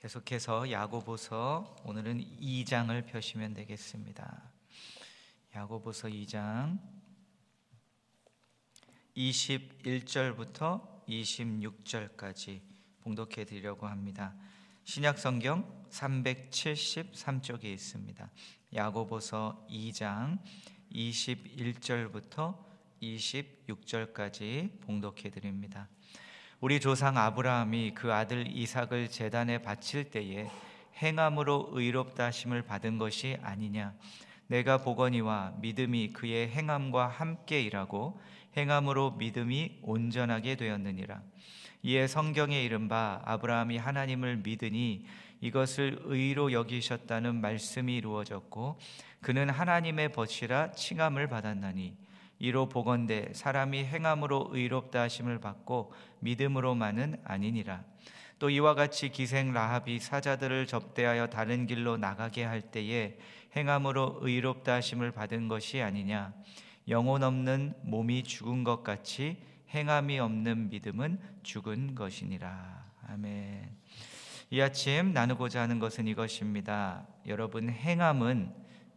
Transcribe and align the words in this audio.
계속해서 0.00 0.70
야고보서 0.70 1.76
오늘은 1.84 2.24
2장을 2.40 3.06
펴시면 3.06 3.52
되겠습니다. 3.52 4.50
야고보서 5.54 6.08
2장 6.08 6.78
21절부터 9.14 11.04
26절까지 11.06 12.62
봉독해 13.02 13.44
드리려고 13.44 13.86
합니다. 13.86 14.34
신약 14.84 15.18
성경 15.18 15.86
373쪽에 15.90 17.64
있습니다. 17.64 18.30
야고보서 18.72 19.66
2장 19.68 20.38
21절부터 20.94 22.56
26절까지 23.02 24.80
봉독해 24.80 25.28
드립니다. 25.28 25.90
우리 26.60 26.78
조상 26.78 27.16
아브라함이 27.16 27.92
그 27.94 28.12
아들 28.12 28.46
이삭을 28.46 29.08
제단에 29.08 29.62
바칠 29.62 30.10
때에 30.10 30.46
행함으로 30.98 31.70
의롭다 31.72 32.26
하심을 32.26 32.60
받은 32.60 32.98
것이 32.98 33.38
아니냐. 33.42 33.94
내가 34.46 34.76
보거니와 34.76 35.54
믿음이 35.62 36.12
그의 36.12 36.50
행함과 36.50 37.08
함께 37.08 37.62
일하고 37.62 38.20
행함으로 38.58 39.12
믿음이 39.12 39.78
온전하게 39.80 40.56
되었느니라. 40.56 41.22
이에 41.82 42.06
성경에 42.06 42.62
이른바 42.62 43.22
아브라함이 43.24 43.78
하나님을 43.78 44.36
믿으니 44.44 45.06
이것을 45.40 46.00
의로 46.02 46.52
여기셨다는 46.52 47.40
말씀이 47.40 47.96
이루어졌고 47.96 48.78
그는 49.22 49.48
하나님의 49.48 50.12
벗이라 50.12 50.72
칭함을 50.72 51.28
받았나니 51.28 51.96
이로 52.40 52.70
보건대 52.70 53.28
사람이 53.32 53.84
행함으로 53.84 54.48
의롭다 54.50 55.02
하심을 55.02 55.40
받고 55.40 55.92
믿음으로만은 56.20 57.20
아니니라. 57.22 57.84
또 58.38 58.48
이와 58.48 58.74
같이 58.74 59.10
기생 59.10 59.52
라합이 59.52 60.00
사자들을 60.00 60.66
접대하여 60.66 61.26
다른 61.26 61.66
길로 61.66 61.98
나가게 61.98 62.42
할 62.42 62.62
때에 62.62 63.18
행함으로 63.54 64.20
의롭다 64.22 64.76
하심을 64.76 65.12
받은 65.12 65.48
것이 65.48 65.82
아니냐. 65.82 66.32
영혼 66.88 67.22
없는 67.22 67.74
몸이 67.82 68.22
죽은 68.22 68.64
것 68.64 68.82
같이 68.82 69.36
행함이 69.68 70.18
없는 70.18 70.70
믿음은 70.70 71.20
죽은 71.42 71.94
것이니라. 71.94 72.86
아멘. 73.08 73.68
이 74.48 74.60
아침 74.62 75.12
나누고자 75.12 75.60
하는 75.60 75.78
것은 75.78 76.08
이것입니다. 76.08 77.06
여러분 77.26 77.68
행함은 77.68 78.50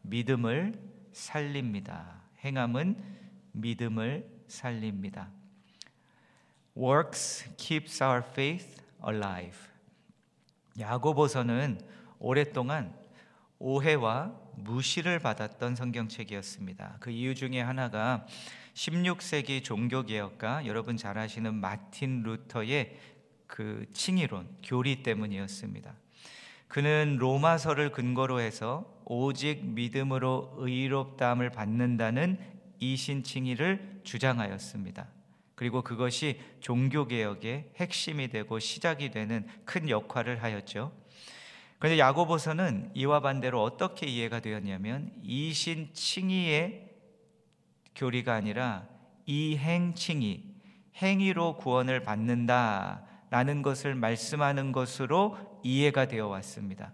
믿음을 0.03 0.73
살립니다. 1.11 2.22
행함은 2.45 3.12
믿음을 3.54 4.30
살립니다. 4.48 5.30
Works 6.76 7.56
keeps 7.58 8.04
our 8.04 8.23
faith 8.26 8.82
alive. 9.06 9.58
야고보서는 10.78 11.80
오랫동안 12.20 12.94
오해와 13.59 14.34
무시를 14.56 15.20
받았던 15.20 15.76
성경책이었습니다. 15.76 16.98
그 17.00 17.12
이유 17.12 17.36
중에 17.36 17.62
하나가 17.62 18.26
16세기 18.74 19.64
종교 19.64 20.04
개혁가 20.04 20.66
여러분 20.66 20.98
잘 20.98 21.18
아시는 21.18 21.54
마틴 21.54 22.24
루터의 22.24 22.98
그 23.48 23.86
칭의론, 23.94 24.48
교리 24.64 25.04
때문이었습니다. 25.04 25.94
그는 26.68 27.18
로마서를 27.20 27.92
근거로 27.92 28.40
해서 28.40 28.92
오직 29.06 29.64
믿음으로 29.64 30.56
의롭다함을 30.58 31.52
받는다는 31.52 32.40
이신칭의를 32.84 34.02
주장하였습니다. 34.03 35.08
그리고 35.56 35.81
그것이 35.81 36.39
종교개혁의 36.59 37.72
핵심이 37.78 38.28
되고 38.28 38.59
시작이 38.59 39.12
되는 39.12 39.48
큰 39.66 39.90
역할을 39.90 40.44
하였죠. 40.44 40.92
그런데 41.80 42.00
야고보서는 42.00 42.92
이와 42.94 43.20
반대로 43.20 43.62
어떻게 43.62 44.08
이해가 44.08 44.40
되었냐면 44.40 45.12
이신칭의의 45.23 46.90
교리가 47.96 48.34
아니라 48.34 48.88
이행칭의, 49.25 50.44
행위로 50.97 51.57
구원을 51.57 52.02
받는다라는 52.03 53.62
것을 53.62 53.96
말씀하는 53.96 54.72
것으로 54.72 55.38
이해가 55.63 56.07
되어 56.07 56.28
왔습니다. 56.28 56.94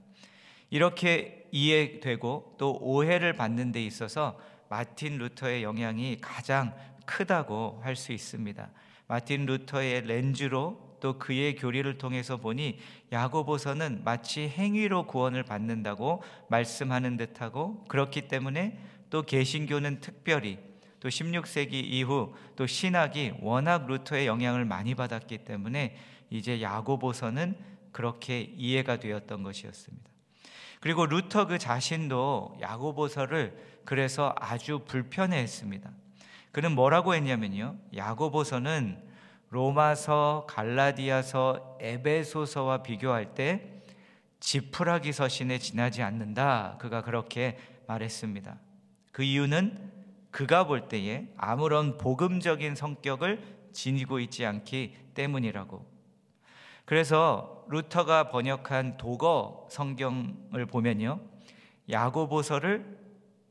이렇게 0.70 1.48
이해되고 1.52 2.56
또 2.58 2.78
오해를 2.82 3.34
받는 3.34 3.72
데 3.72 3.84
있어서 3.84 4.40
마틴 4.70 5.18
루터의 5.18 5.64
영향이 5.64 6.20
가장 6.22 6.74
크다고 7.06 7.80
할 7.84 7.96
수 7.96 8.14
있습니다. 8.14 8.70
마틴 9.08 9.46
루터의 9.46 10.02
렌즈로 10.06 10.90
또 11.00 11.18
그의 11.18 11.56
교리를 11.56 11.98
통해서 11.98 12.38
보니 12.38 12.78
야고보서는 13.12 14.04
마치 14.04 14.48
행위로 14.48 15.08
구원을 15.08 15.44
받는다고 15.44 16.22
말씀하는 16.50 17.18
듯하고 17.18 17.84
그렇기 17.86 18.28
때문에 18.28 18.80
또 19.10 19.24
개신교는 19.24 20.02
특별히 20.02 20.60
또 21.00 21.10
16세기 21.10 21.74
이후 21.74 22.36
또 22.56 22.68
신학이 22.68 23.34
워낙 23.42 23.88
루터의 23.88 24.28
영향을 24.28 24.66
많이 24.66 24.94
받았기 24.94 25.40
때문에 25.40 25.96
이제 26.30 26.62
야고보서는 26.62 27.58
그렇게 27.92 28.42
이해가 28.42 29.00
되었던 29.00 29.42
것이었습니다. 29.42 30.10
그리고 30.80 31.06
루터 31.06 31.48
그 31.48 31.58
자신도 31.58 32.58
야고보서를 32.62 33.82
그래서 33.86 34.34
아주 34.38 34.80
불편해했습니다. 34.86 35.92
그는 36.52 36.74
뭐라고 36.74 37.16
했냐면요. 37.16 37.76
야고보서는 37.96 39.10
로마서, 39.50 40.46
갈라디아서, 40.48 41.78
에베소서와 41.82 42.84
비교할 42.84 43.34
때 43.34 43.82
지푸라기 44.40 45.12
서신에 45.12 45.58
지나지 45.58 46.02
않는다. 46.02 46.78
그가 46.80 47.02
그렇게 47.02 47.58
말했습니다. 47.88 48.58
그 49.12 49.24
이유는 49.24 49.92
그가 50.32 50.66
볼 50.66 50.88
때에 50.88 51.28
아무런 51.36 51.98
복음적인 51.98 52.76
성격을 52.76 53.44
지니고 53.74 54.20
있지 54.20 54.46
않기 54.46 54.96
때문이라고. 55.14 55.86
그래서 56.86 57.59
루터가 57.70 58.30
번역한 58.30 58.98
독어 58.98 59.68
성경을 59.70 60.66
보면요. 60.66 61.20
야고보서를 61.90 62.98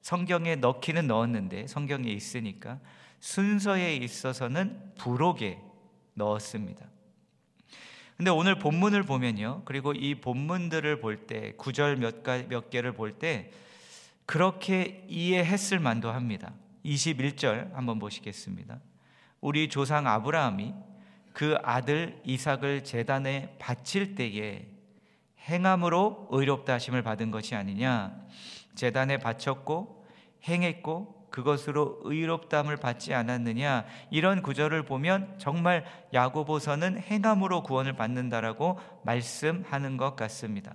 성경에 0.03 0.57
넣기는 0.57 1.07
넣었는데 1.07 1.67
성경에 1.67 2.11
있으니까 2.11 2.79
순서에 3.21 3.97
있어서는 3.97 4.93
부록에 4.99 5.61
넣었습니다. 6.15 6.87
근데 8.17 8.33
오늘 8.33 8.59
본문을 8.59 9.05
보면요. 9.05 9.63
그리고 9.65 9.93
이 9.93 10.17
본문들을 10.17 10.99
볼 11.01 11.27
때, 11.29 11.53
구절 11.57 11.97
몇, 11.97 12.25
몇 12.49 12.69
개를 12.69 12.93
볼 12.93 13.13
때, 13.13 13.53
그렇게 14.27 15.05
이해했을 15.09 15.79
만도 15.79 16.11
합니다. 16.11 16.53
21절 16.85 17.73
한번 17.75 18.01
보시겠습니다. 18.01 18.81
우리 19.41 19.69
조상 19.69 20.09
아브라함이 20.09 20.75
그 21.33 21.57
아들 21.63 22.21
이삭을 22.25 22.85
재단에 22.85 23.57
바칠 23.59 24.15
때에 24.15 24.67
행함으로 25.41 26.29
의롭다 26.31 26.75
하심을 26.75 27.03
받은 27.03 27.31
것이 27.31 27.55
아니냐. 27.55 28.15
재단에 28.75 29.19
바쳤고 29.19 30.07
행했고 30.47 31.19
그것으로 31.31 32.01
의롭담을 32.05 32.77
받지 32.77 33.13
않았느냐 33.13 33.85
이런 34.11 34.43
구절을 34.43 34.85
보면 34.85 35.37
정말 35.39 35.85
야고보서는 36.15 36.99
행함으로 36.99 37.63
구원을 37.63 37.95
받는다라고 37.95 38.79
말씀하는 39.03 39.97
것 39.97 40.17
같습니다. 40.17 40.75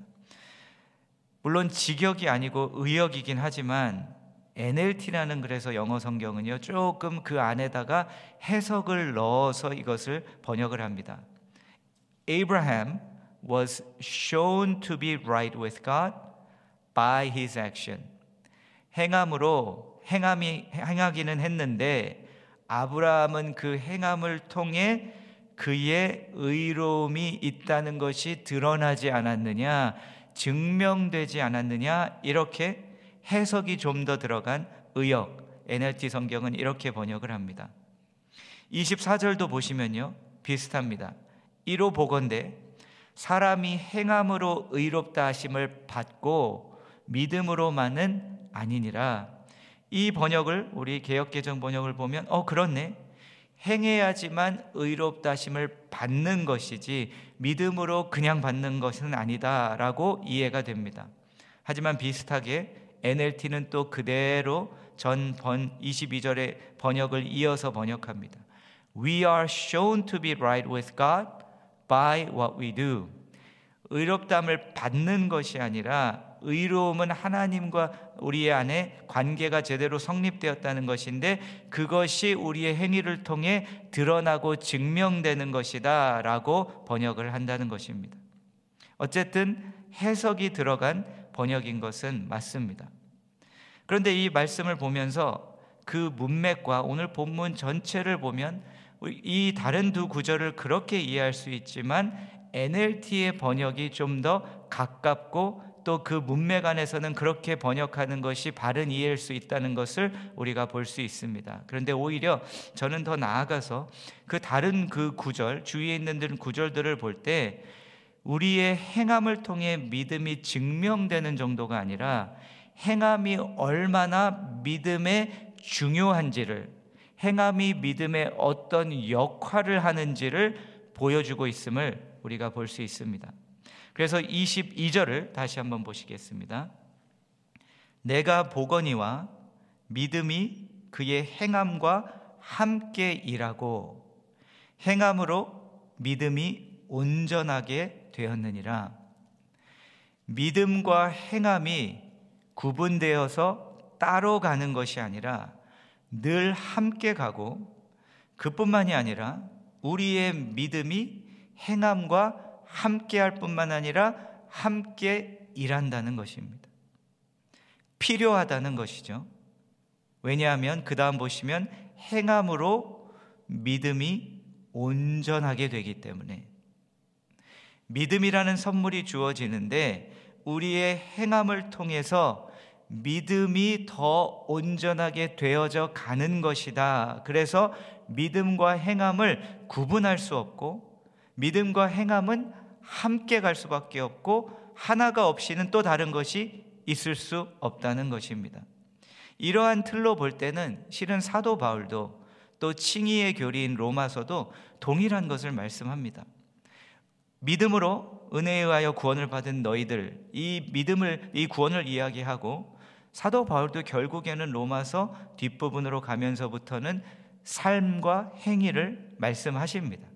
물론 1.42 1.69
직역이 1.69 2.30
아니고 2.30 2.72
의역이긴 2.74 3.38
하지만 3.38 4.16
NLT라는 4.56 5.41
그래서 5.41 5.74
영어 5.74 5.97
성경은요 5.97 6.59
조금 6.59 7.24
그 7.24 7.41
안에다가 7.41 8.08
해석을 8.44 9.14
넣어서 9.14 9.74
이것을 9.74 10.25
번역을 10.41 10.81
합니다. 10.81 11.22
Abraham 12.30 13.00
was 13.47 13.84
shown 14.00 14.80
to 14.80 14.98
be 14.98 15.16
right 15.16 15.57
with 15.57 15.81
God 15.83 16.13
by 16.94 17.28
his 17.28 17.57
action. 17.57 18.04
행함으로 18.98 20.01
행함이 20.06 20.68
행하기는 20.74 21.39
했는데 21.39 22.28
아브라함은 22.68 23.56
그 23.56 23.78
행함을 23.78 24.39
통해 24.50 25.13
그의 25.56 26.30
의로움이 26.33 27.39
있다는 27.42 27.98
것이 27.98 28.44
드러나지 28.44 29.12
않았느냐, 29.12 29.95
증명되지 30.33 31.42
않았느냐, 31.42 32.19
이렇게 32.24 32.83
해석이 33.31 33.78
좀 33.78 34.06
더 34.06 34.18
들어간 34.18 34.68
의역, 34.96 35.64
NLT 35.68 36.10
성경은 36.10 36.56
이렇게 36.56 36.92
번역을 36.92 37.31
합니다. 37.31 37.70
24절도 38.72 39.50
보시면요, 39.50 40.14
비슷합니다. 40.44 41.14
이로 41.66 41.92
보건대 41.92 42.54
사람이 43.16 43.78
행함으로 43.78 44.70
의롭다 44.72 45.28
하심을 45.28 45.86
받고 45.88 46.75
믿음으로만은 47.06 48.50
아니니라. 48.52 49.30
이 49.90 50.12
번역을 50.12 50.72
우리 50.74 51.02
개혁 51.02 51.30
개정 51.31 51.60
번역을 51.60 51.94
보면 51.94 52.26
어 52.28 52.46
그렇네. 52.46 52.98
행해야지만 53.66 54.66
의롭다 54.74 55.31
하심을 55.31 55.88
받는 55.90 56.46
것이지 56.46 57.12
믿음으로 57.38 58.10
그냥 58.10 58.42
받는 58.42 58.80
것은 58.80 59.14
아니다라고 59.14 60.24
이해가 60.26 60.64
됩니다. 60.64 61.08
하지만 61.64 61.98
비슷하게 61.98 62.82
NLT는 63.04 63.70
또 63.70 63.90
그대로 63.90 64.74
전 64.98 65.36
번 65.38 65.78
22절의 65.82 66.78
번역을 66.78 67.26
이어서 67.28 67.72
번역합니다. 67.72 68.40
We 68.96 69.26
are 69.26 69.46
shown 69.46 70.06
to 70.06 70.20
be 70.20 70.34
right 70.34 70.70
with 70.70 70.96
God 70.96 71.28
by 71.88 72.22
what 72.24 72.56
we 72.60 72.74
do. 72.74 73.10
의롭담을 73.90 74.74
받는 74.74 75.30
것이 75.30 75.60
아니라 75.60 76.34
의로움은 76.42 77.12
하나님과 77.12 77.92
우리의 78.20 78.52
안에 78.52 79.00
관계가 79.08 79.62
제대로 79.62 79.98
성립되었다는 79.98 80.86
것인데 80.86 81.40
그것이 81.70 82.34
우리의 82.34 82.76
행위를 82.76 83.24
통해 83.24 83.66
드러나고 83.92 84.58
증명되는 84.58 85.52
것이다라고 85.52 86.86
번역을 86.86 87.34
한다는 87.34 87.70
것입니다. 87.70 88.18
어쨌든 88.98 89.74
해석이 89.96 90.52
들어간 90.52 91.06
번역인 91.33 91.80
것은 91.80 92.27
맞습니다. 92.30 92.88
그런데 93.85 94.15
이 94.15 94.30
말씀을 94.30 94.77
보면서 94.77 95.57
그 95.85 96.12
문맥과 96.15 96.81
오늘 96.81 97.12
본문 97.12 97.56
전체를 97.56 98.19
보면 98.19 98.63
이 99.06 99.53
다른 99.57 99.91
두 99.91 100.07
구절을 100.07 100.56
그렇게 100.56 101.00
이해할 101.00 101.33
수 101.33 101.50
있지만 101.50 102.18
NLT의 102.53 103.38
번역이 103.38 103.91
좀 103.91 104.21
더 104.21 104.44
가깝고 104.69 105.74
또 105.83 106.01
그 106.03 106.13
문맥 106.13 106.65
안에서는 106.65 107.13
그렇게 107.13 107.56
번역하는 107.56 108.21
것이 108.21 108.51
바른 108.51 108.89
이해일 108.89 109.18
수 109.18 109.33
있다는 109.33 109.75
것을 109.75 110.13
우리가 110.35 110.68
볼 110.68 110.85
수 110.85 111.01
있습니다. 111.01 111.63
그런데 111.68 111.91
오히려 111.91 112.41
저는 112.75 113.03
더 113.03 113.18
나아가서 113.18 113.91
그 114.25 114.39
다른 114.39 114.88
그 114.88 115.13
구절, 115.15 115.65
주위에 115.65 115.95
있는 115.95 116.38
구절들을 116.38 116.95
볼 116.97 117.21
때 117.21 117.63
우리의 118.24 118.75
행함을 118.78 119.44
통해 119.44 119.78
믿음이 119.78 120.42
증명되는 120.42 121.36
정도가 121.36 121.78
아니라 121.78 122.34
행함이 122.78 123.38
얼마나 123.58 124.60
믿음에 124.64 125.54
중요한지를 125.62 126.70
행함이 127.24 127.75
믿음의 127.75 128.34
어떤 128.38 129.10
역할을 129.10 129.84
하는지를 129.84 130.58
보여주고 130.94 131.48
있음을 131.48 132.20
우리가 132.24 132.50
볼 132.50 132.68
수 132.68 132.81
있습니다. 132.81 133.31
그래서 133.94 134.18
22절을 134.18 135.34
다시 135.34 135.60
한번 135.60 135.84
보시겠습니다. 135.84 136.72
내가 138.02 138.50
보거니와 138.50 139.30
믿음이 139.88 140.68
그의 140.90 141.26
행함과 141.26 142.38
함께 142.40 143.14
일하고 143.14 144.04
행함으로 144.81 145.92
믿음이 145.98 146.72
온전하게 146.88 148.03
되었느니라. 148.13 148.98
믿음과 150.25 151.07
행함이 151.07 152.01
구분되어서 152.54 153.98
따로 154.00 154.39
가는 154.39 154.74
것이 154.74 155.00
아니라 155.00 155.54
늘 156.10 156.54
함께 156.54 157.13
가고 157.13 157.74
그뿐만이 158.36 158.94
아니라 158.94 159.44
우리의 159.81 160.33
믿음이 160.33 161.24
행함과 161.60 162.39
함께 162.65 163.19
할 163.19 163.36
뿐만 163.36 163.71
아니라 163.71 164.16
함께 164.50 165.48
일한다는 165.56 166.16
것입니다. 166.16 166.68
필요하다는 168.00 168.75
것이죠. 168.75 169.25
왜냐하면 170.21 170.83
그 170.83 170.95
다음 170.95 171.18
보시면 171.18 171.69
행함으로 172.00 173.12
믿음이 173.48 174.42
온전하게 174.74 175.69
되기 175.69 176.01
때문에 176.01 176.48
믿음이라는 177.94 178.57
선물이 178.57 179.06
주어지는데 179.06 180.12
우리의 180.45 180.98
행함을 180.98 181.69
통해서 181.69 182.50
믿음이 182.88 183.86
더 183.88 184.45
온전하게 184.48 185.36
되어져 185.36 185.92
가는 185.94 186.42
것이다. 186.42 187.22
그래서 187.25 187.74
믿음과 188.07 188.72
행함을 188.72 189.66
구분할 189.68 190.18
수 190.18 190.36
없고 190.36 191.01
믿음과 191.36 191.86
행함은 191.86 192.51
함께 192.81 193.42
갈 193.42 193.56
수밖에 193.56 194.00
없고 194.00 194.51
하나가 194.75 195.28
없이는 195.28 195.72
또 195.72 195.81
다른 195.81 196.12
것이 196.12 196.66
있을 196.86 197.16
수 197.16 197.48
없다는 197.60 198.10
것입니다. 198.10 198.62
이러한 199.38 199.84
틀로 199.84 200.16
볼 200.16 200.34
때는 200.34 200.86
실은 200.90 201.22
사도 201.22 201.57
바울도 201.57 202.24
또 202.60 202.74
칭의의 202.74 203.36
교리인 203.36 203.75
로마서도 203.75 204.51
동일한 204.80 205.28
것을 205.28 205.51
말씀합니다. 205.51 206.25
믿음으로 207.44 208.30
은혜에 208.34 208.62
의하여 208.62 208.94
구원을 208.94 209.28
받은 209.28 209.62
너희들 209.62 210.30
이 210.31 210.66
믿음을 210.72 211.31
이 211.34 211.48
구원을 211.48 211.88
이야기하고 211.88 212.80
사도 213.12 213.45
바울도 213.45 213.84
결국에는 213.84 214.51
로마서 214.51 215.16
뒷부분으로 215.38 216.01
가면서부터는 216.01 217.04
삶과 217.44 218.31
행위를 218.40 219.13
말씀하십니다. 219.18 220.07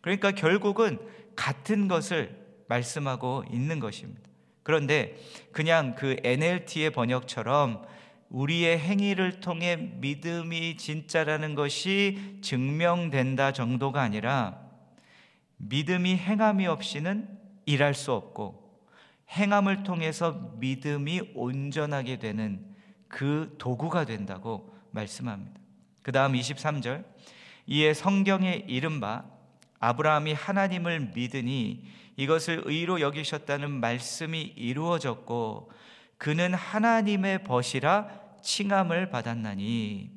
그러니까 0.00 0.32
결국은 0.32 0.98
같은 1.36 1.86
것을 1.86 2.36
말씀하고 2.66 3.44
있는 3.50 3.78
것입니다. 3.78 4.22
그런데 4.62 5.16
그냥 5.52 5.94
그 5.94 6.16
NLT의 6.24 6.90
번역처럼 6.90 7.84
우리의 8.30 8.78
행위를 8.78 9.40
통해 9.40 9.76
믿음이 9.76 10.76
진짜라는 10.76 11.54
것이 11.54 12.38
증명된다 12.42 13.52
정도가 13.52 14.00
아니라 14.00 14.69
믿음이 15.68 16.16
행함이 16.16 16.66
없이는 16.66 17.28
일할 17.66 17.94
수 17.94 18.12
없고 18.12 18.80
행함을 19.30 19.82
통해서 19.84 20.54
믿음이 20.58 21.32
온전하게 21.34 22.18
되는 22.18 22.64
그 23.08 23.54
도구가 23.58 24.04
된다고 24.04 24.74
말씀합니다. 24.90 25.60
그 26.02 26.12
다음 26.12 26.32
23절. 26.32 27.04
이에 27.66 27.94
성경에 27.94 28.64
이른바 28.66 29.24
아브라함이 29.78 30.32
하나님을 30.32 31.12
믿으니 31.14 31.84
이것을 32.16 32.62
의로 32.64 33.00
여기셨다는 33.00 33.70
말씀이 33.70 34.40
이루어졌고 34.40 35.70
그는 36.18 36.52
하나님의 36.52 37.44
벗이라 37.44 38.08
칭함을 38.42 39.10
받았나니 39.10 40.10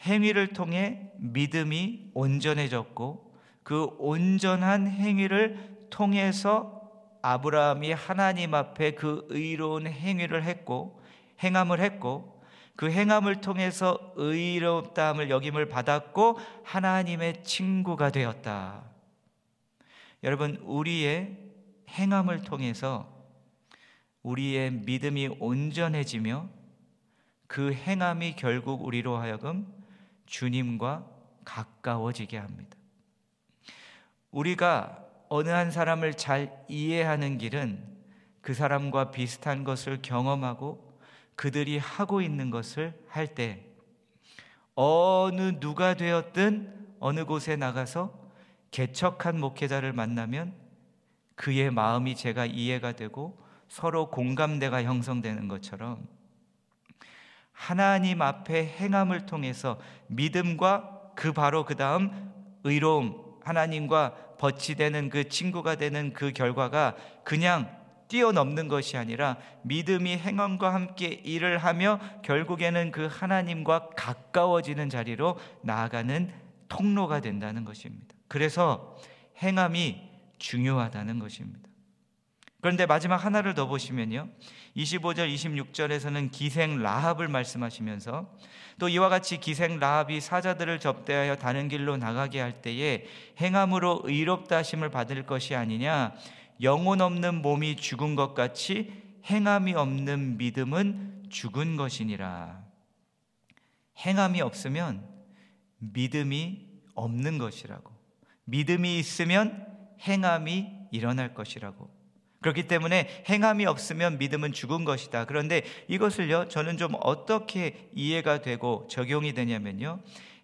행위를 0.00 0.48
통해 0.48 1.10
믿음이 1.18 2.10
온전해졌고 2.14 3.23
그 3.64 3.86
온전한 3.98 4.86
행위를 4.86 5.88
통해서 5.90 6.82
아브라함이 7.22 7.92
하나님 7.92 8.54
앞에 8.54 8.92
그 8.92 9.26
의로운 9.30 9.86
행위를 9.86 10.44
했고 10.44 11.00
행함을 11.42 11.80
했고 11.80 12.42
그 12.76 12.90
행함을 12.90 13.40
통해서 13.40 14.12
의롭다함을 14.16 15.30
여김을 15.30 15.68
받았고 15.68 16.38
하나님의 16.64 17.42
친구가 17.44 18.10
되었다. 18.10 18.82
여러분 20.22 20.56
우리의 20.62 21.38
행함을 21.88 22.42
통해서 22.42 23.10
우리의 24.22 24.72
믿음이 24.72 25.36
온전해지며 25.38 26.48
그 27.46 27.72
행함이 27.72 28.36
결국 28.36 28.84
우리로 28.84 29.16
하여금 29.16 29.66
주님과 30.26 31.06
가까워지게 31.44 32.36
합니다. 32.36 32.76
우리가 34.34 34.98
어느 35.28 35.48
한 35.48 35.70
사람을 35.70 36.14
잘 36.14 36.52
이해하는 36.68 37.38
길은 37.38 37.82
그 38.40 38.52
사람과 38.52 39.10
비슷한 39.10 39.64
것을 39.64 40.02
경험하고 40.02 40.98
그들이 41.36 41.78
하고 41.78 42.20
있는 42.20 42.50
것을 42.50 42.92
할 43.08 43.34
때 43.34 43.64
어느 44.74 45.60
누가 45.60 45.94
되었든 45.94 46.96
어느 46.98 47.24
곳에 47.24 47.54
나가서 47.54 48.12
개척한 48.72 49.38
목회자를 49.38 49.92
만나면 49.92 50.52
그의 51.36 51.70
마음이 51.70 52.16
제가 52.16 52.44
이해가 52.46 52.92
되고 52.92 53.38
서로 53.68 54.10
공감대가 54.10 54.82
형성되는 54.82 55.46
것처럼 55.46 56.08
하나님 57.52 58.20
앞에 58.20 58.66
행함을 58.66 59.26
통해서 59.26 59.78
믿음과 60.08 61.12
그 61.14 61.32
바로 61.32 61.64
그 61.64 61.76
다음 61.76 62.32
의로움, 62.64 63.24
하나님과 63.44 64.16
버치되는 64.38 65.10
그 65.10 65.28
친구가 65.28 65.76
되는 65.76 66.12
그 66.12 66.32
결과가 66.32 66.96
그냥 67.24 67.68
뛰어넘는 68.08 68.68
것이 68.68 68.96
아니라 68.96 69.38
믿음이 69.62 70.16
행함과 70.16 70.72
함께 70.72 71.06
일을 71.06 71.58
하며 71.58 71.98
결국에는 72.22 72.90
그 72.90 73.08
하나님과 73.10 73.90
가까워지는 73.96 74.90
자리로 74.90 75.38
나아가는 75.62 76.30
통로가 76.68 77.20
된다는 77.20 77.64
것입니다. 77.64 78.14
그래서 78.28 78.96
행함이 79.42 80.00
중요하다는 80.38 81.18
것입니다. 81.18 81.68
그런데 82.64 82.86
마지막 82.86 83.16
하나를 83.22 83.52
더 83.52 83.66
보시면요. 83.66 84.26
25절, 84.74 85.30
26절에서는 85.34 86.30
기생 86.30 86.82
라합을 86.82 87.28
말씀하시면서 87.28 88.34
또 88.78 88.88
이와 88.88 89.10
같이 89.10 89.36
기생 89.36 89.78
라합이 89.78 90.22
사자들을 90.22 90.80
접대하여 90.80 91.36
다른 91.36 91.68
길로 91.68 91.98
나가게 91.98 92.40
할 92.40 92.62
때에 92.62 93.04
행함으로 93.38 94.00
의롭다 94.04 94.56
하심을 94.56 94.88
받을 94.88 95.26
것이 95.26 95.54
아니냐 95.54 96.14
영혼 96.62 97.02
없는 97.02 97.42
몸이 97.42 97.76
죽은 97.76 98.14
것 98.14 98.32
같이 98.32 98.90
행함이 99.26 99.74
없는 99.74 100.38
믿음은 100.38 101.24
죽은 101.28 101.76
것이니라. 101.76 102.64
행함이 103.98 104.40
없으면 104.40 105.06
믿음이 105.80 106.66
없는 106.94 107.36
것이라고. 107.36 107.92
믿음이 108.44 108.98
있으면 109.00 109.66
행함이 110.00 110.66
일어날 110.92 111.34
것이라고. 111.34 111.93
그렇기 112.44 112.68
때문에 112.68 113.24
행함이 113.26 113.64
없으면 113.64 114.18
믿음은 114.18 114.52
죽은 114.52 114.84
것이다. 114.84 115.24
그런데 115.24 115.62
이것을요, 115.88 116.48
저는 116.48 116.76
좀 116.76 116.92
어떻게 117.00 117.88
이해가 117.94 118.42
되고 118.42 118.86
적용이 118.90 119.32
되냐면요. 119.32 120.00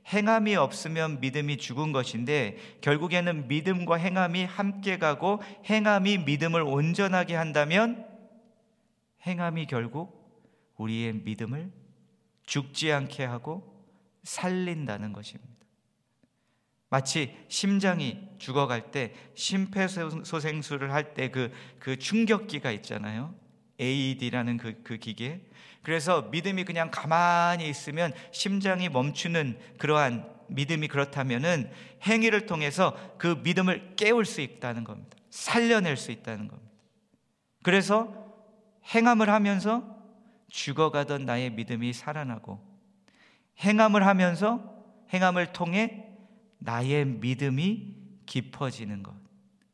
행함이 0.06 0.56
없으면 0.56 1.20
믿음이 1.20 1.58
죽은 1.58 1.92
것인데 1.92 2.56
결국에는 2.80 3.48
믿음과 3.48 3.96
행함이 3.96 4.44
함께 4.44 4.96
가고 4.96 5.42
행함이 5.66 6.24
믿음을 6.24 6.62
온전하게 6.62 7.34
한다면 7.34 8.06
행함이 9.26 9.66
결국 9.66 10.72
우리의 10.78 11.12
믿음을 11.22 11.70
죽지 12.46 12.92
않게 12.92 13.26
하고 13.26 13.84
살린다는 14.22 15.12
것입니다. 15.12 15.49
마치 16.90 17.36
심장이 17.48 18.18
죽어갈 18.38 18.90
때 18.90 19.14
심폐소생술을 19.34 20.92
할때그그 20.92 21.98
충격기가 21.98 22.72
있잖아요. 22.72 23.34
AED라는 23.80 24.56
그, 24.56 24.82
그 24.82 24.98
기계. 24.98 25.40
그래서 25.82 26.22
믿음이 26.22 26.64
그냥 26.64 26.90
가만히 26.90 27.68
있으면 27.68 28.12
심장이 28.32 28.88
멈추는 28.88 29.58
그러한 29.78 30.28
믿음이 30.48 30.88
그렇다면은 30.88 31.70
행위를 32.02 32.46
통해서 32.46 32.96
그 33.18 33.40
믿음을 33.44 33.94
깨울 33.94 34.24
수 34.24 34.40
있다는 34.40 34.82
겁니다. 34.82 35.16
살려낼 35.30 35.96
수 35.96 36.10
있다는 36.10 36.48
겁니다. 36.48 36.70
그래서 37.62 38.12
행함을 38.92 39.30
하면서 39.30 39.96
죽어가던 40.48 41.24
나의 41.24 41.50
믿음이 41.50 41.92
살아나고 41.92 42.60
행함을 43.60 44.04
하면서 44.04 44.74
행함을 45.12 45.52
통해 45.52 46.09
나의 46.60 47.04
믿음이 47.04 47.94
깊어지는 48.26 49.02
것. 49.02 49.14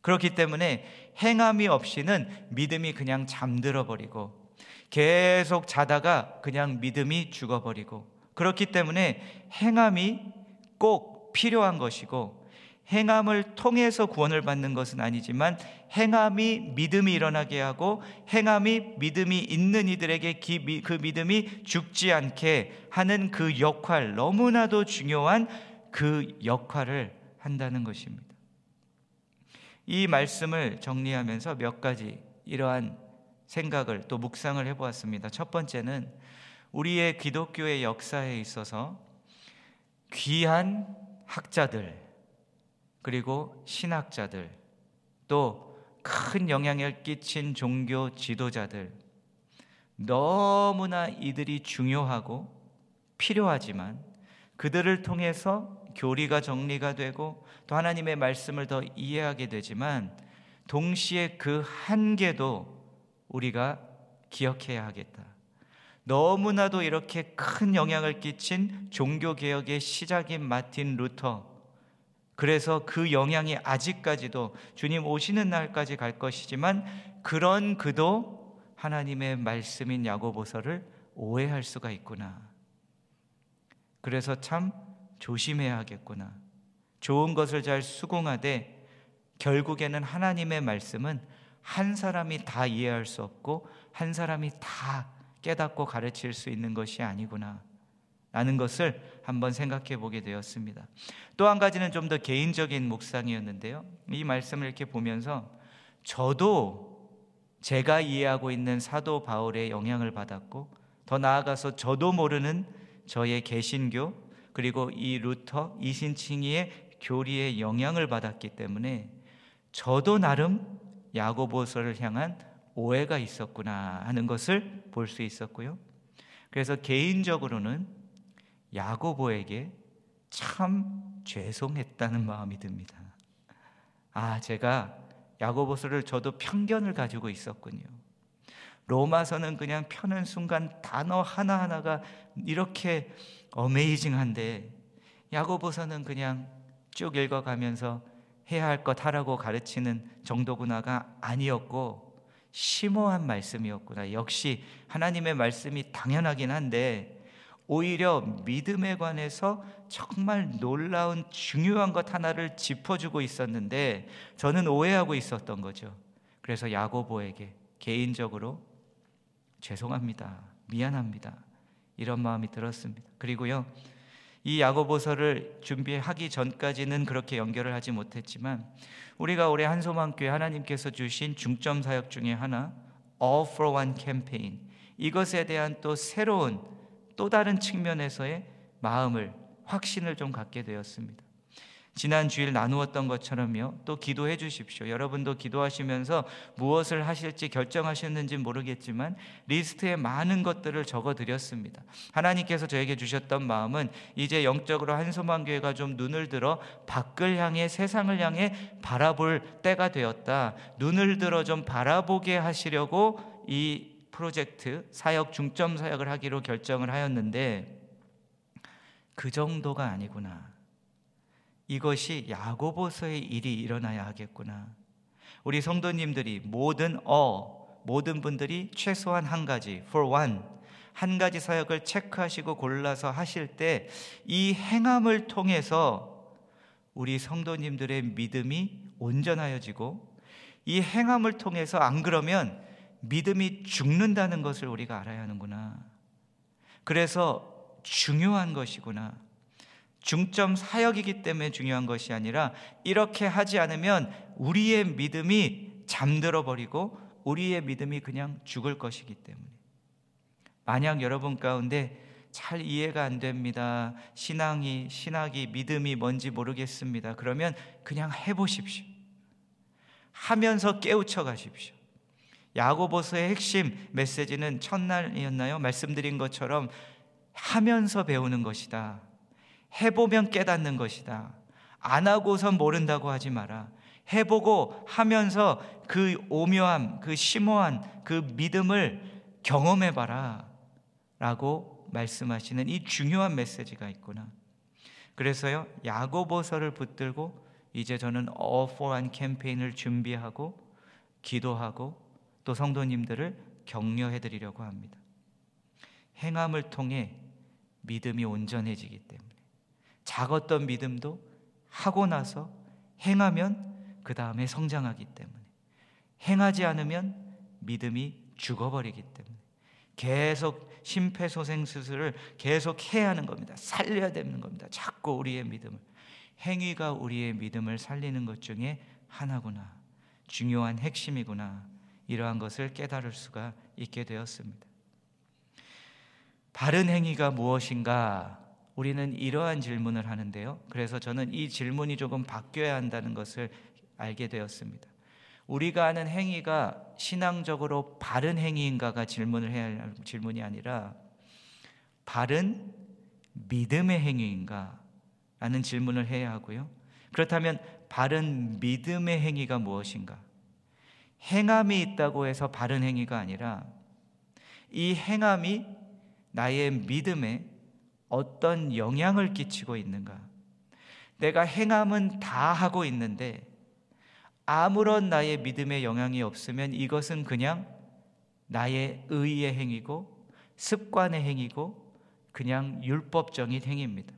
그렇기 0.00 0.34
때문에 0.34 0.84
행함이 1.22 1.68
없이는 1.68 2.28
믿음이 2.50 2.92
그냥 2.94 3.26
잠들어 3.26 3.86
버리고 3.86 4.46
계속 4.90 5.66
자다가 5.66 6.40
그냥 6.42 6.80
믿음이 6.80 7.30
죽어버리고 7.30 8.06
그렇기 8.34 8.66
때문에 8.66 9.20
행함이 9.52 10.20
꼭 10.78 11.32
필요한 11.32 11.78
것이고 11.78 12.46
행함을 12.92 13.56
통해서 13.56 14.06
구원을 14.06 14.42
받는 14.42 14.74
것은 14.74 15.00
아니지만 15.00 15.58
행함이 15.96 16.72
믿음이 16.76 17.12
일어나게 17.12 17.60
하고 17.60 18.00
행함이 18.32 18.94
믿음이 18.98 19.40
있는 19.40 19.88
이들에게 19.88 20.40
그 20.84 20.92
믿음이 21.00 21.64
죽지 21.64 22.12
않게 22.12 22.86
하는 22.90 23.32
그 23.32 23.58
역할 23.58 24.14
너무나도 24.14 24.84
중요한 24.84 25.48
그 25.90 26.38
역할을 26.44 27.14
한다는 27.38 27.84
것입니다. 27.84 28.24
이 29.86 30.06
말씀을 30.06 30.80
정리하면서 30.80 31.56
몇 31.56 31.80
가지 31.80 32.20
이러한 32.44 32.98
생각을 33.46 34.08
또 34.08 34.18
묵상을 34.18 34.64
해보았습니다. 34.66 35.28
첫 35.30 35.50
번째는 35.50 36.12
우리의 36.72 37.18
기독교의 37.18 37.84
역사에 37.84 38.40
있어서 38.40 39.00
귀한 40.12 40.96
학자들, 41.26 41.96
그리고 43.02 43.62
신학자들, 43.64 44.50
또 45.28 45.66
큰 46.06 46.48
영향을 46.48 47.02
끼친 47.02 47.54
종교 47.54 48.14
지도자들, 48.14 48.92
너무나 49.96 51.08
이들이 51.08 51.64
중요하고 51.64 52.54
필요하지만 53.18 53.98
그들을 54.56 55.02
통해서 55.02 55.75
교리가 55.96 56.40
정리가 56.40 56.94
되고 56.94 57.44
또 57.66 57.74
하나님의 57.74 58.16
말씀을 58.16 58.66
더 58.66 58.82
이해하게 58.94 59.48
되지만 59.48 60.16
동시에 60.68 61.36
그 61.38 61.64
한계도 61.66 62.76
우리가 63.28 63.80
기억해야 64.30 64.86
하겠다. 64.86 65.24
너무나도 66.04 66.82
이렇게 66.82 67.34
큰 67.34 67.74
영향을 67.74 68.20
끼친 68.20 68.88
종교개혁의 68.90 69.80
시작인 69.80 70.44
마틴 70.44 70.96
루터. 70.96 71.56
그래서 72.36 72.84
그 72.84 73.10
영향이 73.12 73.56
아직까지도 73.64 74.54
주님 74.74 75.06
오시는 75.06 75.50
날까지 75.50 75.96
갈 75.96 76.18
것이지만 76.18 76.84
그런 77.22 77.76
그도 77.76 78.60
하나님의 78.76 79.38
말씀인 79.38 80.06
야고보서를 80.06 80.86
오해할 81.14 81.64
수가 81.64 81.90
있구나. 81.90 82.40
그래서 84.00 84.40
참 84.40 84.70
조심해야 85.18 85.78
하겠구나. 85.78 86.34
좋은 87.00 87.34
것을 87.34 87.62
잘 87.62 87.82
수긍하되 87.82 88.84
결국에는 89.38 90.02
하나님의 90.02 90.60
말씀은 90.60 91.20
한 91.62 91.96
사람이 91.96 92.44
다 92.44 92.66
이해할 92.66 93.06
수 93.06 93.22
없고 93.22 93.68
한 93.92 94.12
사람이 94.12 94.52
다 94.60 95.08
깨닫고 95.42 95.86
가르칠 95.86 96.32
수 96.32 96.50
있는 96.50 96.74
것이 96.74 97.02
아니구나. 97.02 97.62
라는 98.32 98.56
것을 98.56 99.00
한번 99.22 99.52
생각해 99.52 99.96
보게 99.96 100.20
되었습니다. 100.20 100.86
또 101.36 101.48
한 101.48 101.58
가지는 101.58 101.90
좀 101.90 102.08
더 102.08 102.18
개인적인 102.18 102.86
묵상이었는데요. 102.88 103.84
이 104.10 104.24
말씀을 104.24 104.66
이렇게 104.66 104.84
보면서 104.84 105.50
저도 106.04 107.10
제가 107.62 108.00
이해하고 108.00 108.50
있는 108.50 108.78
사도 108.78 109.24
바울의 109.24 109.70
영향을 109.70 110.10
받았고 110.12 110.68
더 111.06 111.18
나아가서 111.18 111.76
저도 111.76 112.12
모르는 112.12 112.66
저의 113.06 113.40
개신교 113.42 114.25
그리고 114.56 114.88
이 114.88 115.18
루터 115.18 115.76
이신칭이의 115.82 116.96
교리의 117.02 117.60
영향을 117.60 118.06
받았기 118.06 118.56
때문에 118.56 119.10
저도 119.70 120.16
나름 120.16 120.80
야고보서를 121.14 122.00
향한 122.00 122.38
오해가 122.74 123.18
있었구나 123.18 124.00
하는 124.06 124.26
것을 124.26 124.84
볼 124.92 125.08
수 125.08 125.20
있었고요. 125.20 125.76
그래서 126.48 126.74
개인적으로는 126.74 127.86
야고보에게 128.74 129.72
참 130.30 131.20
죄송했다는 131.26 132.24
마음이 132.24 132.58
듭니다. 132.58 132.96
아, 134.14 134.40
제가 134.40 134.96
야고보서를 135.38 136.04
저도 136.04 136.32
편견을 136.38 136.94
가지고 136.94 137.28
있었군요. 137.28 137.84
로마서는 138.86 139.58
그냥 139.58 139.84
펴는 139.90 140.24
순간 140.24 140.80
단어 140.80 141.20
하나하나가 141.20 142.00
이렇게 142.46 143.12
어메이징한데 143.52 144.70
야고보서는 145.32 146.04
그냥 146.04 146.48
쭉 146.90 147.16
읽어가면서 147.16 148.02
해야 148.50 148.66
할 148.66 148.84
것 148.84 149.04
하라고 149.04 149.36
가르치는 149.36 150.08
정도구나가 150.24 151.16
아니었고 151.20 152.06
심오한 152.52 153.26
말씀이었구나. 153.26 154.12
역시 154.12 154.62
하나님의 154.88 155.34
말씀이 155.34 155.92
당연하긴 155.92 156.50
한데 156.50 157.22
오히려 157.66 158.20
믿음에 158.44 158.96
관해서 158.96 159.64
정말 159.88 160.58
놀라운 160.60 161.24
중요한 161.30 161.92
것 161.92 162.14
하나를 162.14 162.56
짚어주고 162.56 163.20
있었는데 163.20 164.08
저는 164.36 164.68
오해하고 164.68 165.14
있었던 165.14 165.60
거죠. 165.60 165.94
그래서 166.40 166.70
야고보에게 166.70 167.52
개인적으로 167.78 168.62
죄송합니다. 169.60 170.38
미안합니다. 170.70 171.45
이런 171.96 172.20
마음이 172.20 172.50
들었습니다. 172.50 173.02
그리고요. 173.18 173.66
이 174.44 174.60
야고보서를 174.60 175.58
준비하기 175.60 176.30
전까지는 176.30 177.04
그렇게 177.04 177.36
연결을 177.36 177.74
하지 177.74 177.90
못했지만 177.90 178.64
우리가 179.18 179.48
올해 179.48 179.64
한소망교회 179.64 180.28
하나님께서 180.28 180.90
주신 180.90 181.34
중점 181.34 181.82
사역 181.82 182.10
중에 182.10 182.32
하나 182.32 182.72
All 183.20 183.46
for 183.50 183.72
One 183.72 183.94
캠페인 183.94 184.60
이것에 184.98 185.46
대한 185.46 185.76
또 185.80 185.96
새로운 185.96 186.60
또 187.16 187.28
다른 187.28 187.58
측면에서의 187.58 188.46
마음을 188.80 189.32
확신을 189.64 190.16
좀 190.16 190.30
갖게 190.30 190.62
되었습니다. 190.62 191.25
지난 191.96 192.28
주일 192.28 192.52
나누었던 192.52 193.08
것처럼요. 193.08 193.78
또 193.86 193.96
기도해 193.96 194.36
주십시오. 194.36 194.88
여러분도 194.90 195.38
기도하시면서 195.38 196.24
무엇을 196.56 197.08
하실지 197.08 197.48
결정하셨는지 197.48 198.36
모르겠지만 198.36 199.16
리스트에 199.46 199.96
많은 199.96 200.42
것들을 200.42 200.84
적어 200.84 201.14
드렸습니다. 201.14 201.82
하나님께서 202.12 202.66
저에게 202.66 202.96
주셨던 202.96 203.46
마음은 203.46 203.88
이제 204.14 204.44
영적으로 204.44 204.92
한소망 204.92 205.46
교회가 205.46 205.72
좀 205.72 205.96
눈을 205.96 206.28
들어 206.28 206.60
밖을 206.86 207.38
향해 207.38 207.66
세상을 207.66 208.20
향해 208.20 208.54
바라볼 208.82 209.40
때가 209.62 209.88
되었다. 209.88 210.54
눈을 210.78 211.16
들어 211.16 211.44
좀 211.44 211.64
바라보게 211.64 212.36
하시려고 212.36 213.42
이 213.48 213.96
프로젝트 214.10 214.86
사역 214.90 215.32
중점 215.32 215.78
사역을 215.78 216.10
하기로 216.10 216.42
결정을 216.42 216.90
하였는데 216.90 217.74
그 219.14 219.30
정도가 219.30 219.86
아니구나. 219.88 220.55
이것이 221.68 222.26
야고보서의 222.28 223.18
일이 223.18 223.54
일어나야 223.54 224.06
하겠구나. 224.06 224.68
우리 225.44 225.60
성도님들이 225.60 226.40
모든 226.44 226.98
어 227.04 227.80
모든 227.84 228.20
분들이 228.20 228.70
최소한 228.74 229.24
한 229.24 229.44
가지 229.44 229.82
for 229.88 230.08
one 230.08 230.40
한 230.92 231.18
가지 231.18 231.40
사역을 231.40 231.84
체크하시고 231.84 232.56
골라서 232.56 233.10
하실 233.10 233.48
때 233.48 233.88
이 234.24 234.54
행함을 234.54 235.26
통해서 235.26 236.34
우리 236.94 237.18
성도님들의 237.18 238.02
믿음이 238.02 238.80
온전하여지고 238.98 240.16
이 240.64 240.80
행함을 240.80 241.34
통해서 241.34 241.78
안 241.78 242.02
그러면 242.02 242.60
믿음이 243.00 243.62
죽는다는 243.64 244.42
것을 244.42 244.66
우리가 244.68 244.98
알아야 245.00 245.20
하는구나. 245.22 245.84
그래서 246.82 247.78
중요한 247.82 248.52
것이구나. 248.52 249.14
중점 250.06 250.54
사역이기 250.54 251.22
때문에 251.22 251.50
중요한 251.50 251.84
것이 251.84 252.12
아니라 252.12 252.52
이렇게 252.84 253.26
하지 253.26 253.58
않으면 253.58 254.12
우리의 254.36 254.86
믿음이 254.86 255.82
잠들어 255.86 256.44
버리고 256.44 257.00
우리의 257.24 257.62
믿음이 257.62 257.98
그냥 258.00 258.40
죽을 258.44 258.78
것이기 258.78 259.16
때문에 259.16 259.44
만약 260.64 261.02
여러분 261.02 261.36
가운데 261.36 262.00
잘 262.30 262.60
이해가 262.60 263.02
안 263.02 263.18
됩니다. 263.18 263.94
신앙이 264.14 264.86
신학이 264.90 265.48
믿음이 265.48 265.96
뭔지 265.96 266.30
모르겠습니다. 266.30 267.16
그러면 267.16 267.52
그냥 267.82 268.12
해 268.12 268.32
보십시오. 268.32 268.84
하면서 270.12 270.78
깨우쳐 270.78 271.24
가십시오. 271.24 271.74
야고보서의 272.54 273.30
핵심 273.30 273.88
메시지는 273.90 274.60
첫날이었나요? 274.60 275.58
말씀드린 275.58 276.16
것처럼 276.16 276.68
하면서 277.32 278.04
배우는 278.04 278.44
것이다. 278.44 279.05
해보면 279.80 280.30
깨닫는 280.30 280.76
것이다. 280.76 281.34
안 281.78 282.08
하고선 282.08 282.56
모른다고 282.56 283.10
하지 283.10 283.30
마라. 283.30 283.68
해보고 284.12 284.84
하면서 284.86 285.62
그 285.86 286.16
오묘함, 286.28 287.00
그 287.00 287.16
심오한 287.16 287.82
그 288.04 288.26
믿음을 288.34 289.02
경험해봐라. 289.42 290.46
라고 291.18 291.88
말씀하시는 291.92 292.68
이 292.68 292.84
중요한 292.84 293.34
메시지가 293.34 293.88
있구나. 293.90 294.26
그래서요, 295.14 295.66
야고보서를 295.84 296.72
붙들고 296.72 297.46
이제 297.72 297.98
저는 297.98 298.26
어포한 298.34 299.10
캠페인을 299.12 299.74
준비하고 299.74 300.58
기도하고 301.22 302.00
또 302.44 302.54
성도님들을 302.54 303.36
격려해 303.64 304.20
드리려고 304.20 304.62
합니다. 304.62 304.96
행함을 306.18 306.70
통해 306.70 307.14
믿음이 307.82 308.24
온전해지기 308.24 309.00
때문에 309.00 309.35
작았던 310.06 310.64
믿음도 310.64 311.20
하고 311.68 312.06
나서 312.06 312.50
행하면 313.02 313.74
그 314.02 314.14
다음에 314.14 314.46
성장하기 314.46 315.04
때문에 315.04 315.36
행하지 316.22 316.64
않으면 316.64 317.14
믿음이 317.58 318.16
죽어버리기 318.36 319.02
때문에 319.02 319.36
계속 319.96 320.72
심폐소생 320.82 321.66
수술을 321.66 322.14
계속 322.38 322.94
해야 322.94 323.10
하는 323.10 323.26
겁니다. 323.26 323.54
살려야 323.56 324.12
되는 324.12 324.40
겁니다. 324.40 324.66
자꾸 324.70 325.12
우리의 325.12 325.44
믿음을 325.44 325.78
행위가 326.40 326.92
우리의 326.92 327.34
믿음을 327.34 327.76
살리는 327.76 328.24
것 328.24 328.40
중에 328.40 328.80
하나구나. 329.08 329.74
중요한 330.28 330.78
핵심이구나. 330.78 331.66
이러한 332.06 332.38
것을 332.38 332.72
깨달을 332.72 333.12
수가 333.12 333.52
있게 333.76 334.04
되었습니다. 334.04 334.64
바른 336.52 336.88
행위가 336.88 337.32
무엇인가? 337.32 338.45
우리는 338.76 339.14
이러한 339.14 339.60
질문을 339.60 340.08
하는데요. 340.08 340.60
그래서 340.68 340.98
저는 340.98 341.32
이 341.32 341.48
질문이 341.48 341.96
조금 341.96 342.22
바뀌어야 342.22 342.76
한다는 342.76 343.14
것을 343.14 343.50
알게 343.96 344.28
되었습니다. 344.28 344.86
우리가 345.46 345.86
하는 345.86 346.06
행위가 346.06 346.84
신앙적으로 346.98 347.98
바른 347.98 348.36
행위인가가 348.36 349.04
질문을 349.06 349.50
해야 349.50 349.64
할 349.64 349.94
질문이 350.04 350.42
아니라 350.42 350.94
바른 352.04 352.72
믿음의 353.32 353.98
행위인가? 353.98 354.78
라는 355.38 355.62
질문을 355.62 356.06
해야 356.06 356.32
하고요. 356.32 356.68
그렇다면 357.12 357.58
바른 357.88 358.60
믿음의 358.60 359.20
행위가 359.20 359.58
무엇인가? 359.58 360.18
행함이 361.22 361.80
있다고 361.80 362.26
해서 362.26 362.50
바른 362.50 362.82
행위가 362.82 363.18
아니라 363.18 363.64
이 364.70 364.94
행함이 364.94 365.64
나의 366.32 366.70
믿음에 366.70 367.55
어떤 368.08 368.76
영향을 368.76 369.34
끼치고 369.34 369.76
있는가? 369.76 370.20
내가 371.18 371.42
행함은 371.42 372.20
다 372.20 372.52
하고 372.52 372.84
있는데 372.84 373.46
아무런 374.44 375.08
나의 375.08 375.38
믿음에 375.40 375.82
영향이 375.82 376.22
없으면 376.22 376.74
이것은 376.74 377.24
그냥 377.24 377.66
나의 378.46 379.04
의의 379.08 379.54
행위고 379.54 380.28
습관의 380.56 381.22
행위고 381.22 381.84
그냥 382.32 382.80
율법적인 382.84 383.62
행위입니다. 383.62 384.14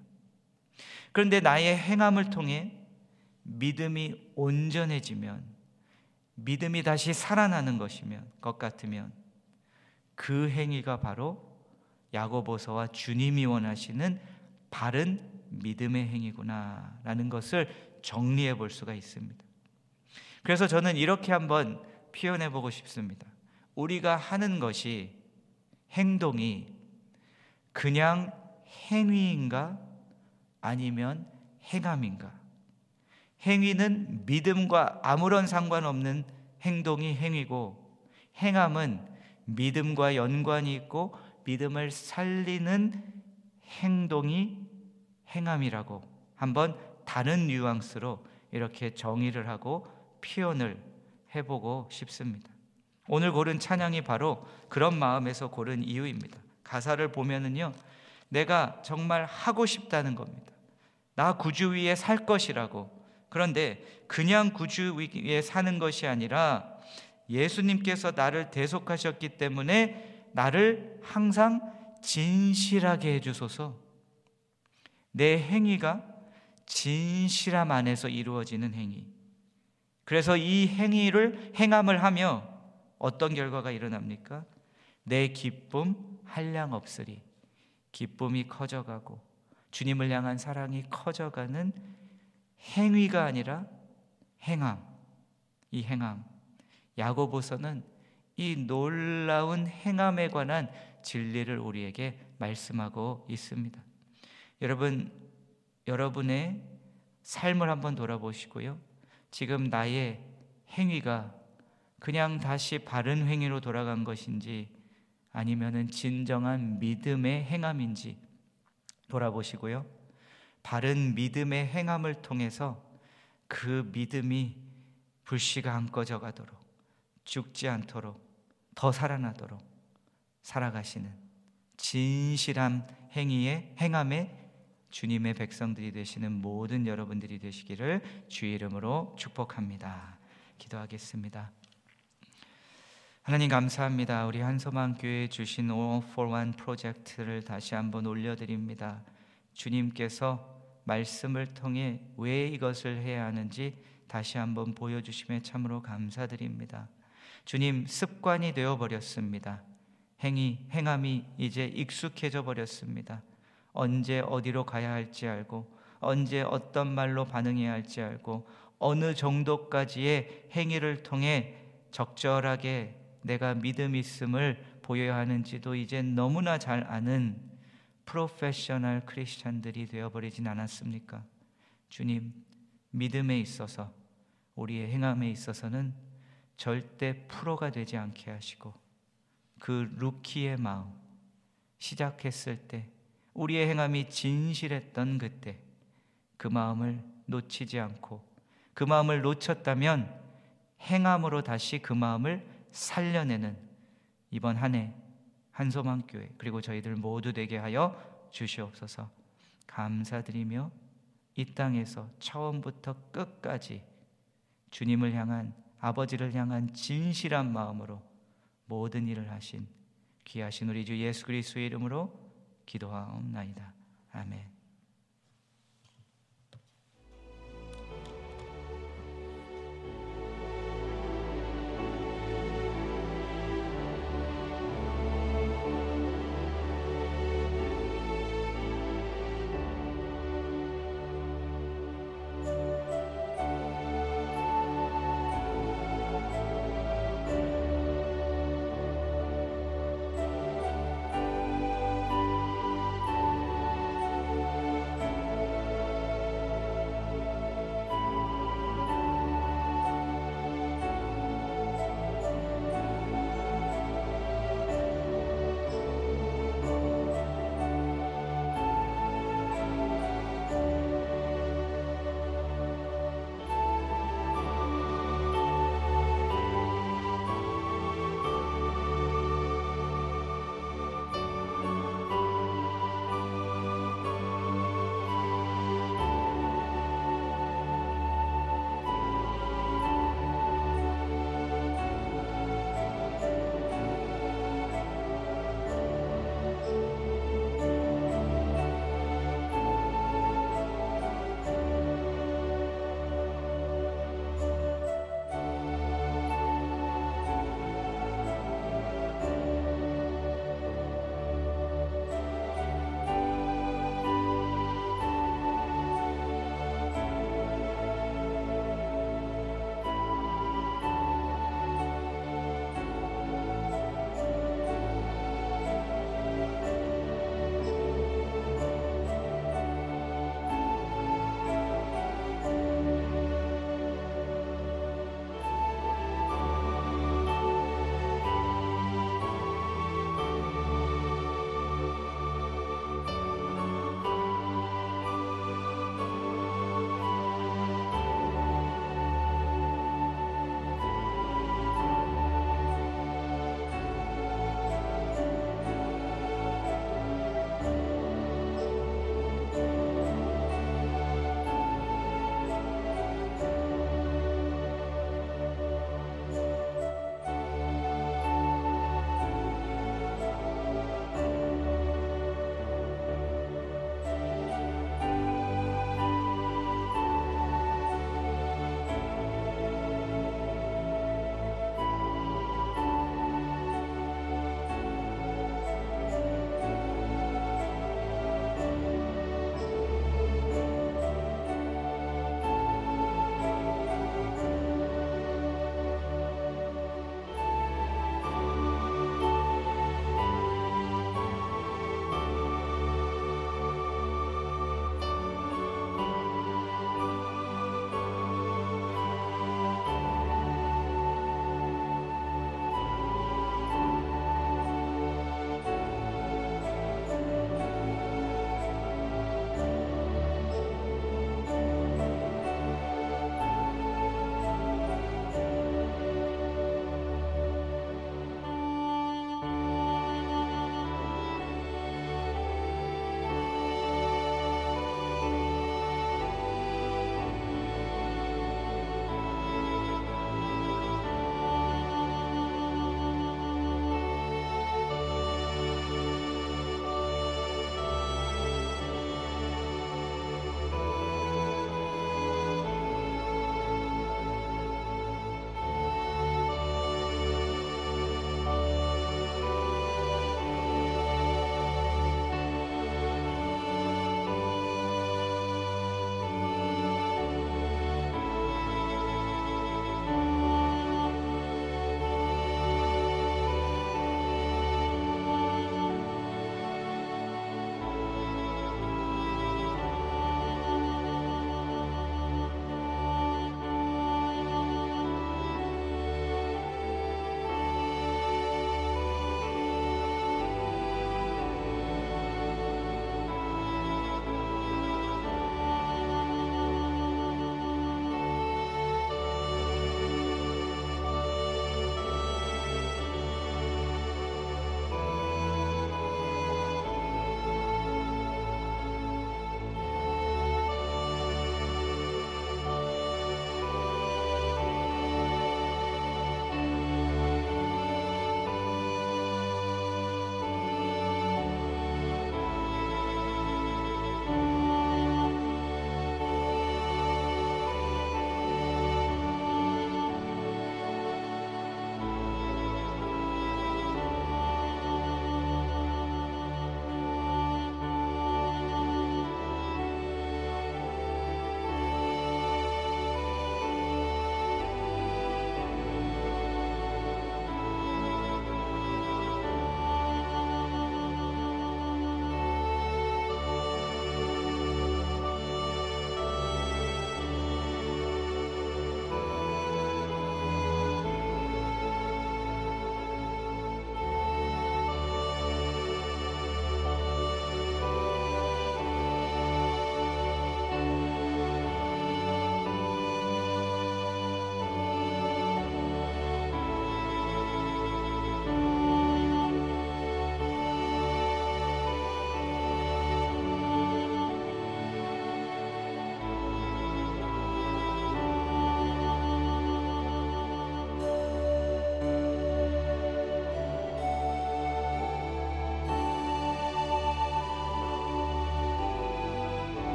그런데 1.13 1.41
나의 1.41 1.77
행함을 1.77 2.31
통해 2.31 2.73
믿음이 3.45 4.33
온전해지면 4.35 5.43
믿음이 6.35 6.83
다시 6.83 7.15
살아나는 7.15 7.79
것이면 7.79 8.31
것 8.41 8.59
같으면 8.59 9.13
그 10.15 10.51
행위가 10.51 11.01
바로 11.01 11.48
야고보서와 12.15 12.89
주님이 12.89 13.47
원하시는 13.47 14.21
바른 14.71 15.21
믿음의 15.51 16.09
행위구나라는 16.09 17.29
것을 17.29 17.69
정리해 18.03 18.55
볼 18.55 18.71
수가 18.71 18.95
있습니다. 18.95 19.45
그래서 20.43 20.67
저는 20.67 20.97
이렇게 20.97 21.33
한번 21.33 21.83
표현해 22.13 22.51
보고 22.51 22.71
싶습니다. 22.71 23.27
우리가 23.75 24.17
하는 24.17 24.59
것이 24.59 25.17
행동이 25.93 26.67
그냥 27.73 28.33
행위인가 28.91 29.79
아니면 30.61 31.27
행함인가? 31.65 32.33
행위는 33.43 34.27
믿음과 34.27 35.01
아무런 35.03 35.47
상관없는 35.47 36.25
행동이 36.63 37.15
행위고 37.15 37.89
행함은 38.39 39.07
믿음과 39.45 40.17
연관이 40.17 40.75
있고 40.75 41.17
믿음을 41.49 41.91
살리는 41.91 42.93
행동이 43.65 44.59
행함이라고 45.31 46.07
한번 46.37 46.77
다른 47.07 47.47
뉘앙스로 47.47 48.23
이렇게 48.53 48.93
정의를 48.93 49.49
하고 49.49 49.87
표현을 50.21 50.77
해보고 51.35 51.89
싶습니다. 51.91 52.51
오늘 53.09 53.33
고른 53.33 53.59
찬양이 53.59 54.03
바로 54.03 54.47
그런 54.69 54.99
마음에서 54.99 55.49
고른 55.49 55.83
이유입니다. 55.83 56.39
가사를 56.65 57.11
보면은요, 57.13 57.73
내가 58.29 58.83
정말 58.85 59.25
하고 59.25 59.65
싶다는 59.65 60.15
겁니다. 60.15 60.53
나 61.15 61.39
구주 61.39 61.71
위에 61.73 61.95
살 61.95 62.27
것이라고. 62.27 62.91
그런데 63.31 63.83
그냥 64.07 64.53
구주 64.53 64.97
위에 64.97 65.41
사는 65.41 65.79
것이 65.79 66.07
아니라 66.07 66.77
예수님께서 67.31 68.13
나를 68.15 68.51
대속하셨기 68.51 69.31
때문에 69.31 70.18
나를 70.39 71.01
항상 71.03 71.61
진실하게 72.01 73.15
해주소서. 73.15 73.77
내 75.11 75.37
행위가 75.37 76.05
진실함 76.65 77.73
안에서 77.73 78.09
이루어지는 78.09 78.73
행위. 78.73 79.09
그래서 80.05 80.37
이 80.37 80.69
행위를 80.69 81.55
행함을 81.57 82.05
하며 82.05 82.49
어떤 82.99 83.35
결과가 83.35 83.73
일어납니까? 83.73 84.45
내 85.03 85.27
기쁨 85.33 85.97
한량 86.25 86.73
없으리. 86.73 87.21
기쁨이 87.91 88.47
커져가고 88.47 89.21
주님을 89.73 90.09
향한 90.13 90.39
사랑이 90.39 90.85
커져가는 90.89 91.73
행위가 92.77 93.25
아니라 93.25 93.67
행함. 94.45 94.87
이 95.73 95.83
행함. 95.83 96.25
야고보서는 96.97 97.98
이 98.39 98.55
놀라운 98.55 99.67
행함에 99.67 100.29
관한 100.29 100.71
진리를 101.03 101.59
우리에게 101.59 102.19
말씀하고 102.39 103.27
있습니다. 103.29 103.83
여러분, 104.63 105.13
여러분의 105.89 106.63
삶을 107.23 107.69
한번 107.69 107.97
돌아보시고요. 107.97 108.79
지금 109.33 109.65
나의 109.65 110.21
행위가 110.71 111.35
그냥 111.99 112.39
다시 112.39 112.79
바른 112.79 113.27
행위로 113.27 113.61
돌아간 113.61 114.05
것인지 114.05 114.69
아니면은 115.33 115.91
진정한 115.91 116.79
믿음의 116.79 117.43
행함인지 117.45 118.19
돌아보시고요. 119.09 119.85
바른 120.63 121.17
믿음의 121.17 121.67
행함을 121.67 122.23
통해서 122.23 122.81
그 123.49 123.91
믿음이 123.93 124.57
불씨가 125.25 125.75
안 125.75 125.91
꺼져 125.91 126.21
가도록 126.21 126.57
죽지 127.25 127.69
않도록 127.69 128.28
더 128.79 128.93
살아나도록 128.93 129.61
살아가시는 130.43 131.13
진실한 131.77 132.87
행위의 133.11 133.75
행함의 133.81 134.33
주님의 134.91 135.35
백성들이 135.35 135.91
되시는 135.91 136.31
모든 136.31 136.87
여러분들이 136.87 137.41
되시기를 137.41 138.03
주의 138.29 138.55
이름으로 138.55 139.17
축복합니다. 139.19 140.17
기도하겠습니다. 140.59 141.51
하나님 143.23 143.49
감사합니다. 143.49 144.27
우리 144.27 144.39
한소만 144.43 144.95
교회 144.95 145.29
주신 145.29 145.73
All 145.73 146.05
for 146.13 146.31
One 146.31 146.53
프로젝트를 146.53 147.43
다시 147.43 147.75
한번 147.75 148.07
올려드립니다. 148.07 149.03
주님께서 149.55 150.57
말씀을 150.85 151.53
통해 151.53 152.01
왜 152.17 152.47
이것을 152.47 152.99
해야 152.99 153.25
하는지 153.25 153.85
다시 154.07 154.39
한번 154.39 154.77
보여주심에 154.77 155.43
참으로 155.43 155.83
감사드립니다. 155.83 156.89
주님 157.49 157.87
습관이 157.87 158.53
되어 158.53 158.77
버렸습니다. 158.77 159.63
행위 160.21 160.59
행함이 160.71 161.25
이제 161.39 161.65
익숙해져 161.65 162.43
버렸습니다. 162.45 163.23
언제 163.73 164.21
어디로 164.21 164.67
가야 164.67 164.93
할지 164.93 165.27
알고 165.27 165.75
언제 165.99 166.43
어떤 166.43 166.95
말로 166.95 167.25
반응해야 167.25 167.73
할지 167.73 168.03
알고 168.03 168.47
어느 168.79 169.15
정도까지의 169.15 170.49
행위를 170.53 171.03
통해 171.03 171.55
적절하게 171.91 172.95
내가 173.23 173.55
믿음 173.55 173.97
있음을 173.97 174.63
보여야 174.83 175.17
하는지도 175.17 175.75
이제 175.75 176.03
너무나 176.03 176.59
잘 176.59 176.85
아는 176.87 177.41
프로페셔널 178.05 179.07
크리스찬들이 179.07 179.87
되어버리진 179.87 180.47
않았습니까? 180.47 181.25
주님, 181.89 182.31
믿음에 182.91 183.41
있어서 183.41 183.91
우리의 184.55 184.91
행함에 184.91 185.31
있어서는 185.31 186.08
절대 186.59 187.27
프로가 187.29 187.71
되지 187.71 187.97
않게 187.97 188.31
하시고 188.31 188.75
그 189.59 189.91
루키의 189.97 190.59
마음 190.59 190.93
시작했을 191.79 192.59
때 192.69 192.87
우리의 193.33 193.69
행함이 193.69 194.11
진실했던 194.11 195.17
그때 195.17 195.59
그 196.37 196.49
마음을 196.49 197.03
놓치지 197.25 197.81
않고 197.81 198.23
그 198.75 198.85
마음을 198.85 199.23
놓쳤다면 199.23 200.15
행함으로 200.83 201.43
다시 201.43 201.79
그 201.79 201.95
마음을 201.95 202.47
살려내는 202.73 203.57
이번 204.31 204.57
한 204.57 204.75
해 204.75 204.93
한소망 205.59 206.03
교회 206.07 206.31
그리고 206.39 206.61
저희들 206.61 206.95
모두 206.95 207.33
되게 207.33 207.57
하여 207.57 208.29
주시옵소서. 208.31 209.11
감사드리며 209.67 210.71
이 211.35 211.55
땅에서 211.55 212.09
처음부터 212.21 212.95
끝까지 213.11 213.83
주님을 214.71 215.15
향한 215.15 215.53
아버지를 215.81 216.35
향한 216.35 216.73
진실한 216.75 217.53
마음으로 217.53 218.03
모든 218.67 219.07
일을 219.07 219.31
하신 219.31 219.67
귀하신 220.25 220.69
우리 220.69 220.85
주 220.85 220.97
예수 220.99 221.25
그리스도의 221.25 221.67
이름으로 221.67 222.13
기도하옵나이다. 222.67 223.73
아멘. 224.13 224.58